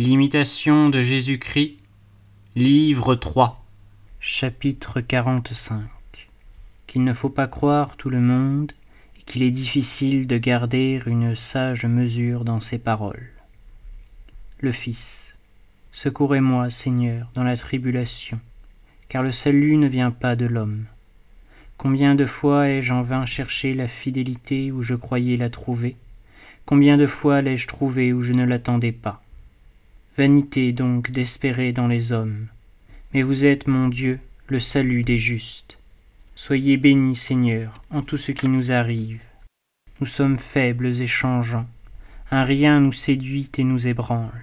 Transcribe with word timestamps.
L'imitation 0.00 0.90
de 0.90 1.02
Jésus-Christ, 1.02 1.76
livre 2.54 3.16
3, 3.16 3.64
chapitre 4.20 5.00
45 5.00 5.88
Qu'il 6.86 7.02
ne 7.02 7.12
faut 7.12 7.30
pas 7.30 7.48
croire 7.48 7.96
tout 7.96 8.08
le 8.08 8.20
monde 8.20 8.70
et 9.18 9.22
qu'il 9.22 9.42
est 9.42 9.50
difficile 9.50 10.28
de 10.28 10.38
garder 10.38 11.02
une 11.06 11.34
sage 11.34 11.84
mesure 11.84 12.44
dans 12.44 12.60
ses 12.60 12.78
paroles. 12.78 13.28
Le 14.60 14.70
Fils, 14.70 15.34
secourez-moi, 15.90 16.70
Seigneur, 16.70 17.28
dans 17.34 17.42
la 17.42 17.56
tribulation, 17.56 18.38
car 19.08 19.24
le 19.24 19.32
salut 19.32 19.78
ne 19.78 19.88
vient 19.88 20.12
pas 20.12 20.36
de 20.36 20.46
l'homme. 20.46 20.84
Combien 21.76 22.14
de 22.14 22.24
fois 22.24 22.68
ai-je 22.68 22.92
en 22.92 23.02
vain 23.02 23.26
cherché 23.26 23.74
la 23.74 23.88
fidélité 23.88 24.70
où 24.70 24.84
je 24.84 24.94
croyais 24.94 25.36
la 25.36 25.50
trouver? 25.50 25.96
Combien 26.66 26.96
de 26.96 27.06
fois 27.08 27.42
l'ai-je 27.42 27.66
trouvée 27.66 28.12
où 28.12 28.22
je 28.22 28.32
ne 28.32 28.44
l'attendais 28.44 28.92
pas? 28.92 29.24
Vanité 30.18 30.72
donc 30.72 31.12
d'espérer 31.12 31.70
dans 31.70 31.86
les 31.86 32.10
hommes. 32.10 32.48
Mais 33.14 33.22
vous 33.22 33.46
êtes, 33.46 33.68
mon 33.68 33.86
Dieu, 33.86 34.18
le 34.48 34.58
salut 34.58 35.04
des 35.04 35.16
justes. 35.16 35.78
Soyez 36.34 36.76
bénis, 36.76 37.14
Seigneur, 37.14 37.84
en 37.92 38.02
tout 38.02 38.16
ce 38.16 38.32
qui 38.32 38.48
nous 38.48 38.72
arrive. 38.72 39.22
Nous 40.00 40.08
sommes 40.08 40.40
faibles 40.40 41.00
et 41.00 41.06
changeants. 41.06 41.68
Un 42.32 42.42
rien 42.42 42.80
nous 42.80 42.90
séduit 42.90 43.48
et 43.58 43.62
nous 43.62 43.86
ébranle. 43.86 44.42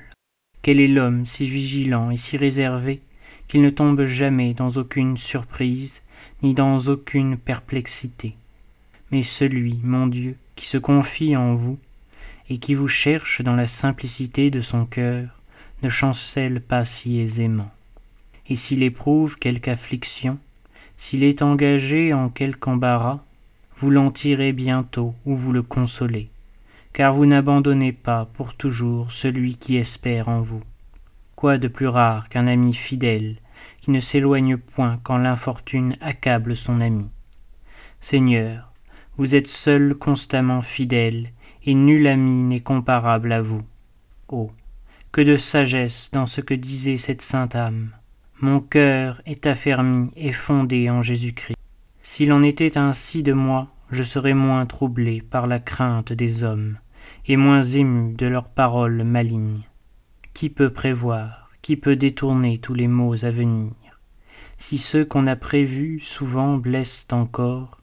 Quel 0.61 0.79
est 0.79 0.87
l'homme 0.87 1.25
si 1.25 1.45
vigilant 1.45 2.09
et 2.09 2.15
si 2.15 2.37
réservé 2.37 3.01
qu'il 3.49 3.61
ne 3.61 3.69
tombe 3.69 4.05
jamais 4.05 4.53
dans 4.53 4.69
aucune 4.77 5.17
surprise 5.17 6.01
ni 6.41 6.53
dans 6.53 6.79
aucune 6.87 7.35
perplexité? 7.35 8.35
Mais 9.11 9.23
celui, 9.23 9.81
mon 9.83 10.07
Dieu, 10.07 10.37
qui 10.55 10.67
se 10.67 10.77
confie 10.77 11.35
en 11.35 11.53
vous 11.55 11.77
et 12.49 12.59
qui 12.59 12.75
vous 12.75 12.87
cherche 12.87 13.41
dans 13.41 13.57
la 13.57 13.67
simplicité 13.67 14.49
de 14.49 14.61
son 14.61 14.85
cœur, 14.85 15.41
ne 15.85 15.89
chancelle 15.89 16.61
pas 16.61 16.83
si 16.83 17.19
aisément. 17.19 17.69
Et 18.49 18.55
s'il 18.55 18.81
éprouve 18.81 19.37
quelque 19.37 19.69
affliction, 19.69 20.39
s'il 20.97 21.23
est 21.23 21.43
engagé 21.43 22.11
en 22.11 22.29
quelque 22.29 22.67
embarras, 22.67 23.19
vous 23.77 23.91
l'en 23.91 24.09
tirez 24.09 24.51
bientôt 24.51 25.13
ou 25.27 25.35
vous 25.35 25.53
le 25.53 25.61
consolez, 25.61 26.29
car 26.91 27.13
vous 27.13 27.27
n'abandonnez 27.27 27.91
pas 27.91 28.25
pour 28.33 28.55
toujours 28.55 29.11
celui 29.11 29.57
qui 29.57 29.75
espère 29.75 30.27
en 30.27 30.41
vous. 30.41 30.63
Quoi 31.35 31.59
de 31.59 31.67
plus 31.67 31.87
rare 31.87 32.29
qu'un 32.29 32.47
ami 32.47 32.73
fidèle, 32.73 33.35
qui 33.81 33.91
ne 33.91 33.99
s'éloigne 33.99 34.57
point 34.57 34.99
quand 35.03 35.17
l'infortune 35.17 35.97
accable 36.01 36.55
son 36.55 36.81
ami. 36.81 37.05
Seigneur, 38.01 38.71
vous 39.17 39.35
êtes 39.35 39.47
seul 39.47 39.93
constamment 39.93 40.63
fidèle, 40.63 41.29
et 41.63 41.75
nul 41.75 42.07
ami 42.07 42.41
n'est 42.41 42.61
comparable 42.61 43.31
à 43.31 43.43
vous. 43.43 43.61
Oh, 44.29 44.49
que 45.15 45.21
de 45.21 45.37
sagesse 45.37 46.11
dans 46.11 46.25
ce 46.25 46.41
que 46.41 46.53
disait 46.53 46.97
cette 46.97 47.21
sainte 47.21 47.55
âme. 47.55 47.91
Mon 48.41 48.59
cœur 48.59 49.21
est 49.25 49.47
affermi 49.47 50.11
et 50.17 50.33
fondé 50.33 50.89
en 50.89 51.01
Jésus-Christ. 51.01 51.55
S'il 52.01 52.33
en 52.33 52.43
était 52.43 52.77
ainsi 52.77 53.23
de 53.23 53.31
moi, 53.31 53.69
je 53.91 54.03
serais 54.03 54.33
moins 54.33 54.65
troublé 54.65 55.21
par 55.21 55.47
la 55.47 55.59
crainte 55.59 56.11
des 56.11 56.43
hommes, 56.43 56.79
et 57.27 57.37
moins 57.37 57.61
ému 57.61 58.13
de 58.13 58.25
leurs 58.25 58.49
paroles 58.49 59.05
malignes. 59.05 59.61
Qui 60.33 60.49
peut 60.49 60.73
prévoir, 60.73 61.49
qui 61.61 61.77
peut 61.77 61.95
détourner 61.95 62.57
tous 62.57 62.73
les 62.73 62.89
maux 62.89 63.23
à 63.23 63.31
venir? 63.31 63.71
Si 64.57 64.77
ceux 64.77 65.05
qu'on 65.05 65.27
a 65.27 65.37
prévus 65.37 66.01
souvent 66.01 66.57
blessent 66.57 67.07
encore, 67.13 67.79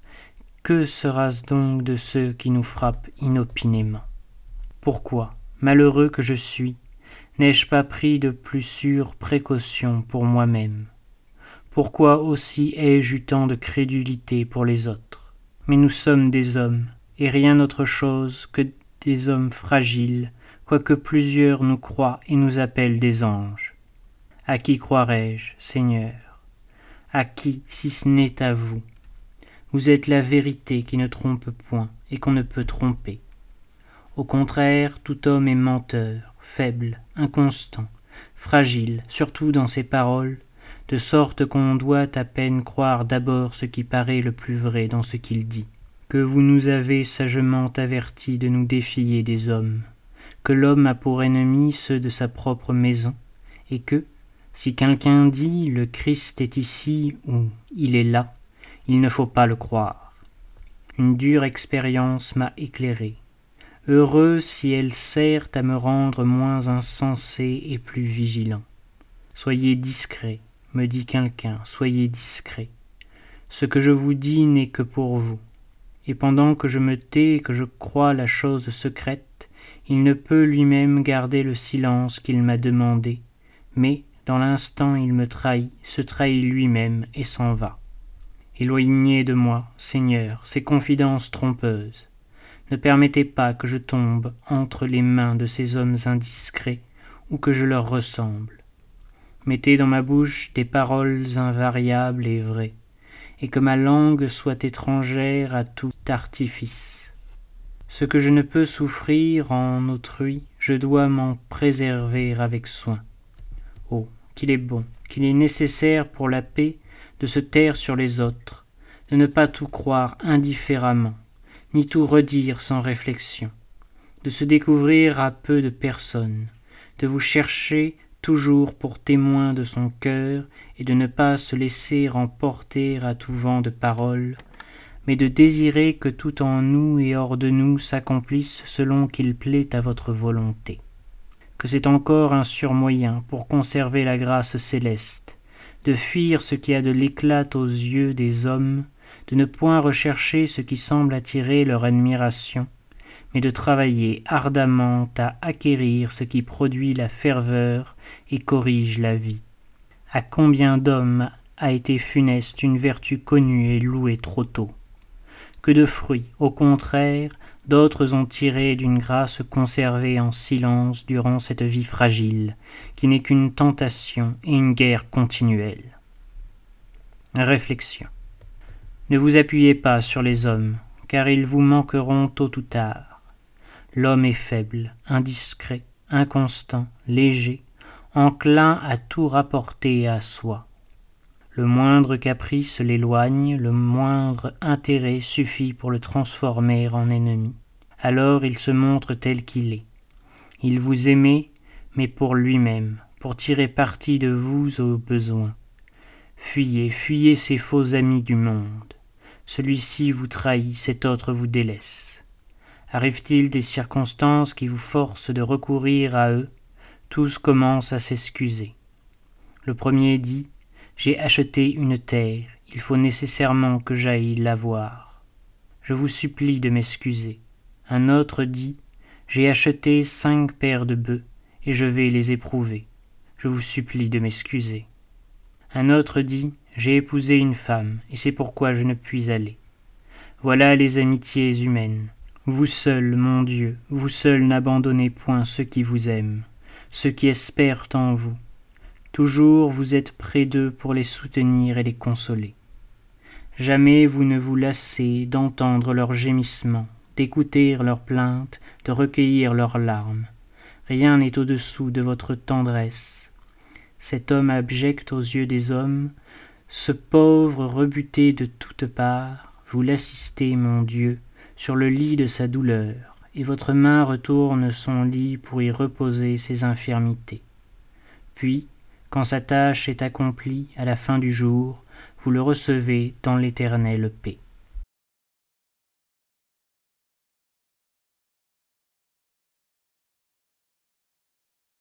que 0.62 0.84
sera-ce 0.84 1.46
donc 1.46 1.82
de 1.82 1.96
ceux 1.96 2.34
qui 2.34 2.50
nous 2.50 2.62
frappent 2.62 3.08
inopinément? 3.22 4.04
Pourquoi, 4.82 5.34
malheureux 5.62 6.10
que 6.10 6.20
je 6.20 6.34
suis, 6.34 6.76
N'ai-je 7.38 7.66
pas 7.66 7.82
pris 7.82 8.18
de 8.18 8.30
plus 8.30 8.62
sûres 8.62 9.14
précautions 9.14 10.02
pour 10.02 10.24
moi-même? 10.24 10.86
Pourquoi 11.70 12.22
aussi 12.22 12.74
ai-je 12.76 13.16
eu 13.16 13.22
tant 13.22 13.46
de 13.46 13.54
crédulité 13.54 14.44
pour 14.44 14.66
les 14.66 14.86
autres? 14.86 15.34
Mais 15.66 15.76
nous 15.76 15.90
sommes 15.90 16.30
des 16.30 16.58
hommes, 16.58 16.86
et 17.18 17.30
rien 17.30 17.58
autre 17.60 17.86
chose 17.86 18.46
que 18.52 18.62
des 19.00 19.30
hommes 19.30 19.50
fragiles, 19.50 20.30
quoique 20.66 20.92
plusieurs 20.92 21.64
nous 21.64 21.78
croient 21.78 22.20
et 22.26 22.36
nous 22.36 22.58
appellent 22.58 23.00
des 23.00 23.24
anges. 23.24 23.74
À 24.46 24.58
qui 24.58 24.78
croirais-je, 24.78 25.52
Seigneur? 25.58 26.40
À 27.12 27.24
qui, 27.24 27.62
si 27.68 27.88
ce 27.88 28.08
n'est 28.08 28.42
à 28.42 28.52
vous? 28.52 28.82
Vous 29.72 29.88
êtes 29.88 30.06
la 30.06 30.20
vérité 30.20 30.82
qui 30.82 30.98
ne 30.98 31.06
trompe 31.06 31.50
point 31.50 31.88
et 32.10 32.18
qu'on 32.18 32.32
ne 32.32 32.42
peut 32.42 32.64
tromper. 32.64 33.20
Au 34.16 34.24
contraire, 34.24 34.98
tout 35.02 35.26
homme 35.26 35.48
est 35.48 35.54
menteur, 35.54 36.31
faible, 36.54 37.00
inconstant, 37.16 37.88
fragile, 38.36 39.02
surtout 39.08 39.52
dans 39.52 39.68
ses 39.68 39.84
paroles, 39.84 40.38
de 40.88 40.98
sorte 40.98 41.46
qu'on 41.46 41.76
doit 41.76 42.08
à 42.14 42.24
peine 42.24 42.62
croire 42.62 43.06
d'abord 43.06 43.54
ce 43.54 43.64
qui 43.64 43.84
paraît 43.84 44.20
le 44.20 44.32
plus 44.32 44.56
vrai 44.58 44.86
dans 44.86 45.02
ce 45.02 45.16
qu'il 45.16 45.48
dit. 45.48 45.66
Que 46.10 46.18
vous 46.18 46.42
nous 46.42 46.68
avez 46.68 47.04
sagement 47.04 47.72
avertis 47.78 48.36
de 48.36 48.48
nous 48.48 48.66
défier 48.66 49.22
des 49.22 49.48
hommes, 49.48 49.80
que 50.44 50.52
l'homme 50.52 50.86
a 50.86 50.94
pour 50.94 51.22
ennemis 51.22 51.72
ceux 51.72 52.00
de 52.00 52.10
sa 52.10 52.28
propre 52.28 52.74
maison, 52.74 53.14
et 53.70 53.78
que, 53.78 54.04
si 54.52 54.74
quelqu'un 54.74 55.28
dit 55.28 55.70
le 55.70 55.86
Christ 55.86 56.42
est 56.42 56.58
ici 56.58 57.16
ou 57.26 57.44
il 57.74 57.96
est 57.96 58.04
là, 58.04 58.34
il 58.88 59.00
ne 59.00 59.08
faut 59.08 59.24
pas 59.24 59.46
le 59.46 59.56
croire. 59.56 60.12
Une 60.98 61.16
dure 61.16 61.44
expérience 61.44 62.36
m'a 62.36 62.52
éclairé, 62.58 63.16
heureux 63.88 64.40
si 64.40 64.72
elle 64.72 64.92
sert 64.92 65.48
à 65.54 65.62
me 65.62 65.76
rendre 65.76 66.24
moins 66.24 66.68
insensé 66.68 67.62
et 67.66 67.78
plus 67.78 68.02
vigilant. 68.02 68.62
Soyez 69.34 69.76
discret, 69.76 70.40
me 70.74 70.86
dit 70.86 71.06
quelqu'un, 71.06 71.58
soyez 71.64 72.08
discret. 72.08 72.68
Ce 73.48 73.66
que 73.66 73.80
je 73.80 73.90
vous 73.90 74.14
dis 74.14 74.46
n'est 74.46 74.68
que 74.68 74.82
pour 74.82 75.18
vous. 75.18 75.38
Et 76.06 76.14
pendant 76.14 76.54
que 76.54 76.68
je 76.68 76.78
me 76.78 76.96
tais 76.96 77.36
et 77.36 77.40
que 77.40 77.52
je 77.52 77.64
crois 77.64 78.14
la 78.14 78.26
chose 78.26 78.70
secrète, 78.70 79.48
il 79.88 80.02
ne 80.02 80.12
peut 80.12 80.44
lui-même 80.44 81.02
garder 81.02 81.42
le 81.42 81.54
silence 81.54 82.20
qu'il 82.20 82.42
m'a 82.42 82.56
demandé, 82.56 83.20
mais, 83.74 84.02
dans 84.26 84.38
l'instant, 84.38 84.94
il 84.94 85.12
me 85.12 85.26
trahit, 85.26 85.72
se 85.82 86.02
trahit 86.02 86.44
lui-même 86.44 87.06
et 87.14 87.24
s'en 87.24 87.54
va. 87.54 87.78
Éloignez 88.58 89.24
de 89.24 89.34
moi, 89.34 89.66
Seigneur, 89.76 90.46
ces 90.46 90.62
confidences 90.62 91.30
trompeuses. 91.30 92.08
Ne 92.72 92.78
permettez 92.78 93.26
pas 93.26 93.52
que 93.52 93.66
je 93.66 93.76
tombe 93.76 94.32
entre 94.48 94.86
les 94.86 95.02
mains 95.02 95.34
de 95.34 95.44
ces 95.44 95.76
hommes 95.76 95.98
indiscrets 96.06 96.80
ou 97.30 97.36
que 97.36 97.52
je 97.52 97.66
leur 97.66 97.90
ressemble. 97.90 98.64
Mettez 99.44 99.76
dans 99.76 99.86
ma 99.86 100.00
bouche 100.00 100.54
des 100.54 100.64
paroles 100.64 101.26
invariables 101.36 102.26
et 102.26 102.40
vraies, 102.40 102.72
et 103.42 103.48
que 103.48 103.60
ma 103.60 103.76
langue 103.76 104.26
soit 104.28 104.64
étrangère 104.64 105.54
à 105.54 105.64
tout 105.64 105.92
artifice. 106.08 107.12
Ce 107.88 108.06
que 108.06 108.18
je 108.18 108.30
ne 108.30 108.40
peux 108.40 108.64
souffrir 108.64 109.52
en 109.52 109.90
autrui, 109.90 110.42
je 110.58 110.72
dois 110.72 111.08
m'en 111.08 111.36
préserver 111.50 112.32
avec 112.32 112.66
soin. 112.66 113.00
Oh, 113.90 114.08
qu'il 114.34 114.50
est 114.50 114.56
bon, 114.56 114.86
qu'il 115.10 115.26
est 115.26 115.34
nécessaire 115.34 116.08
pour 116.08 116.30
la 116.30 116.40
paix 116.40 116.78
de 117.20 117.26
se 117.26 117.38
taire 117.38 117.76
sur 117.76 117.96
les 117.96 118.22
autres, 118.22 118.64
de 119.10 119.16
ne 119.16 119.26
pas 119.26 119.46
tout 119.46 119.68
croire 119.68 120.16
indifféremment, 120.22 121.12
ni 121.74 121.86
tout 121.86 122.06
redire 122.06 122.60
sans 122.60 122.80
réflexion, 122.80 123.50
de 124.24 124.30
se 124.30 124.44
découvrir 124.44 125.20
à 125.20 125.30
peu 125.30 125.62
de 125.62 125.70
personnes, 125.70 126.48
de 126.98 127.06
vous 127.06 127.20
chercher 127.20 127.96
toujours 128.20 128.74
pour 128.74 128.98
témoin 128.98 129.52
de 129.52 129.64
son 129.64 129.90
cœur 130.00 130.44
et 130.78 130.84
de 130.84 130.94
ne 130.94 131.06
pas 131.06 131.36
se 131.36 131.56
laisser 131.56 132.08
emporter 132.08 132.98
à 132.98 133.14
tout 133.14 133.32
vent 133.32 133.60
de 133.60 133.70
paroles, 133.70 134.36
mais 135.06 135.16
de 135.16 135.26
désirer 135.26 135.94
que 135.94 136.08
tout 136.08 136.42
en 136.42 136.62
nous 136.62 137.00
et 137.00 137.16
hors 137.16 137.36
de 137.36 137.50
nous 137.50 137.78
s'accomplisse 137.78 138.62
selon 138.64 139.08
qu'il 139.08 139.34
plaît 139.34 139.74
à 139.74 139.80
votre 139.80 140.12
volonté. 140.12 140.80
Que 141.58 141.68
c'est 141.68 141.86
encore 141.86 142.32
un 142.32 142.44
surmoyen 142.44 143.24
pour 143.28 143.48
conserver 143.48 144.04
la 144.04 144.18
grâce 144.18 144.56
céleste, 144.56 145.38
de 145.84 145.94
fuir 145.94 146.42
ce 146.42 146.54
qui 146.54 146.74
a 146.74 146.82
de 146.82 146.90
l'éclat 146.90 147.48
aux 147.54 147.66
yeux 147.66 148.14
des 148.14 148.46
hommes, 148.46 148.84
de 149.28 149.36
ne 149.36 149.44
point 149.44 149.80
rechercher 149.80 150.46
ce 150.46 150.60
qui 150.60 150.76
semble 150.76 151.14
attirer 151.14 151.64
leur 151.64 151.84
admiration, 151.84 152.66
mais 153.34 153.40
de 153.40 153.50
travailler 153.50 154.22
ardemment 154.26 155.08
à 155.18 155.36
acquérir 155.40 156.12
ce 156.12 156.24
qui 156.24 156.42
produit 156.42 156.94
la 156.94 157.08
ferveur 157.08 157.96
et 158.30 158.38
corrige 158.38 158.98
la 158.98 159.16
vie. 159.16 159.40
À 160.12 160.20
combien 160.20 160.76
d'hommes 160.76 161.30
a 161.56 161.72
été 161.72 161.98
funeste 161.98 162.62
une 162.62 162.78
vertu 162.78 163.18
connue 163.18 163.74
et 163.74 163.80
louée 163.80 164.18
trop 164.18 164.44
tôt? 164.44 164.70
Que 165.62 165.70
de 165.70 165.86
fruits, 165.86 166.26
au 166.38 166.50
contraire, 166.50 167.38
d'autres 167.66 168.14
ont 168.14 168.26
tiré 168.26 168.76
d'une 168.76 168.98
grâce 168.98 169.42
conservée 169.48 170.18
en 170.20 170.32
silence 170.32 171.06
durant 171.06 171.38
cette 171.38 171.62
vie 171.62 171.84
fragile, 171.84 172.56
qui 172.96 173.06
n'est 173.06 173.22
qu'une 173.22 173.52
tentation 173.52 174.34
et 174.44 174.52
une 174.52 174.74
guerre 174.74 175.08
continuelle. 175.08 175.98
Réflexion. 177.34 178.08
Ne 179.12 179.18
vous 179.18 179.36
appuyez 179.36 179.74
pas 179.74 180.00
sur 180.00 180.22
les 180.22 180.46
hommes, 180.46 180.78
car 181.06 181.28
ils 181.28 181.44
vous 181.44 181.60
manqueront 181.60 182.28
tôt 182.28 182.50
ou 182.56 182.62
tard. 182.62 183.20
L'homme 183.94 184.24
est 184.24 184.32
faible, 184.32 184.94
indiscret, 185.06 185.82
inconstant, 186.08 186.86
léger, 187.06 187.62
enclin 188.14 188.80
à 188.82 188.96
tout 188.96 189.28
rapporter 189.28 190.08
à 190.08 190.22
soi. 190.22 190.66
Le 191.50 191.66
moindre 191.66 192.16
caprice 192.16 192.80
l'éloigne, 192.80 193.58
le 193.58 193.70
moindre 193.70 194.54
intérêt 194.62 195.20
suffit 195.20 195.74
pour 195.74 195.90
le 195.90 196.00
transformer 196.00 196.88
en 196.88 197.10
ennemi. 197.10 197.54
Alors 198.00 198.46
il 198.46 198.56
se 198.56 198.70
montre 198.70 199.12
tel 199.12 199.44
qu'il 199.44 199.74
est. 199.74 199.84
Il 200.62 200.80
vous 200.80 201.10
aimait, 201.10 201.50
mais 201.96 202.08
pour 202.08 202.34
lui-même, 202.34 202.96
pour 203.20 203.36
tirer 203.36 203.68
parti 203.68 204.18
de 204.18 204.30
vous 204.30 204.80
au 204.80 204.96
besoin. 204.96 205.54
Fuyez, 206.38 206.88
fuyez 206.88 207.36
ces 207.36 207.58
faux 207.58 207.94
amis 207.94 208.22
du 208.22 208.36
monde. 208.36 208.94
Celui-ci 209.54 210.12
vous 210.12 210.28
trahit, 210.28 210.74
cet 210.74 211.04
autre 211.04 211.34
vous 211.34 211.46
délaisse. 211.46 212.24
Arrive-t-il 212.90 213.50
des 213.50 213.60
circonstances 213.60 214.54
qui 214.54 214.66
vous 214.66 214.78
forcent 214.78 215.28
de 215.28 215.42
recourir 215.42 216.16
à 216.16 216.30
eux? 216.32 216.48
Tous 217.10 217.36
commencent 217.36 217.92
à 217.92 217.98
s'excuser. 217.98 218.72
Le 219.66 219.74
premier 219.74 220.16
dit 220.16 220.48
J'ai 220.96 221.18
acheté 221.18 221.70
une 221.70 221.98
terre, 221.98 222.46
il 222.72 222.80
faut 222.80 222.96
nécessairement 222.96 223.78
que 223.78 223.94
j'aille 223.94 224.36
la 224.36 224.54
voir. 224.54 225.22
Je 225.82 225.92
vous 225.92 226.08
supplie 226.08 226.58
de 226.58 226.70
m'excuser. 226.70 227.38
Un 227.90 228.08
autre 228.08 228.44
dit 228.44 228.78
J'ai 229.28 229.50
acheté 229.50 230.02
cinq 230.04 230.54
paires 230.54 230.86
de 230.86 230.94
bœufs, 230.94 231.24
et 231.66 231.74
je 231.74 231.84
vais 231.84 232.08
les 232.08 232.32
éprouver. 232.32 232.86
Je 233.36 233.48
vous 233.48 233.60
supplie 233.60 234.08
de 234.08 234.18
m'excuser. 234.18 234.86
Un 235.74 235.90
autre 235.90 236.22
dit 236.22 236.54
J'ai 236.76 236.96
épousé 236.96 237.36
une 237.36 237.54
femme, 237.54 237.98
et 238.10 238.16
c'est 238.16 238.32
pourquoi 238.32 238.72
je 238.72 238.82
ne 238.82 238.94
puis 238.94 239.30
aller. 239.30 239.56
Voilà 240.42 240.74
les 240.74 240.98
amitiés 240.98 241.62
humaines. 241.62 242.08
Vous 242.46 242.66
seul, 242.66 243.14
mon 243.14 243.42
Dieu, 243.42 243.76
vous 243.90 244.08
seul 244.08 244.44
n'abandonnez 244.46 245.10
point 245.10 245.44
ceux 245.44 245.64
qui 245.64 245.82
vous 245.82 246.08
aiment, 246.08 246.42
ceux 246.90 247.10
qui 247.10 247.28
espèrent 247.28 247.88
en 247.94 248.14
vous. 248.14 248.36
Toujours 249.12 249.70
vous 249.70 249.94
êtes 249.94 250.12
près 250.12 250.46
d'eux 250.46 250.70
pour 250.70 250.94
les 250.94 251.04
soutenir 251.04 251.78
et 251.78 251.82
les 251.82 251.92
consoler. 251.92 252.54
Jamais 253.58 254.06
vous 254.06 254.24
ne 254.24 254.38
vous 254.38 254.56
lassez 254.56 255.26
d'entendre 255.26 255.92
leurs 255.92 256.14
gémissements, 256.14 256.88
d'écouter 257.16 257.76
leurs 257.76 258.00
plaintes, 258.00 258.60
de 258.86 258.92
recueillir 258.92 259.52
leurs 259.52 259.78
larmes. 259.78 260.26
Rien 260.88 261.18
n'est 261.18 261.38
au-dessous 261.38 261.90
de 261.90 262.00
votre 262.00 262.34
tendresse, 262.34 263.30
cet 263.98 264.32
homme 264.32 264.50
abject 264.50 265.12
aux 265.12 265.20
yeux 265.20 265.46
des 265.46 265.70
hommes, 265.70 266.10
ce 266.74 266.90
pauvre 266.90 267.66
rebuté 267.66 268.32
de 268.32 268.46
toutes 268.46 268.86
parts, 268.86 269.52
vous 269.68 269.82
l'assistez, 269.82 270.56
mon 270.56 270.80
Dieu, 270.80 271.18
sur 271.54 271.76
le 271.76 271.90
lit 271.90 272.16
de 272.16 272.26
sa 272.26 272.48
douleur, 272.48 273.14
et 273.34 273.42
votre 273.42 273.74
main 273.74 274.04
retourne 274.04 274.72
son 274.72 275.02
lit 275.02 275.36
pour 275.36 275.60
y 275.60 275.70
reposer 275.70 276.38
ses 276.38 276.64
infirmités. 276.64 277.42
Puis, 278.34 278.68
quand 279.10 279.24
sa 279.24 279.42
tâche 279.42 279.90
est 279.90 280.00
accomplie 280.00 280.68
à 280.78 280.86
la 280.86 280.96
fin 280.96 281.18
du 281.18 281.30
jour, 281.30 281.84
vous 282.24 282.30
le 282.30 282.40
recevez 282.40 283.12
dans 283.22 283.36
l'éternelle 283.36 284.10
paix. 284.10 284.38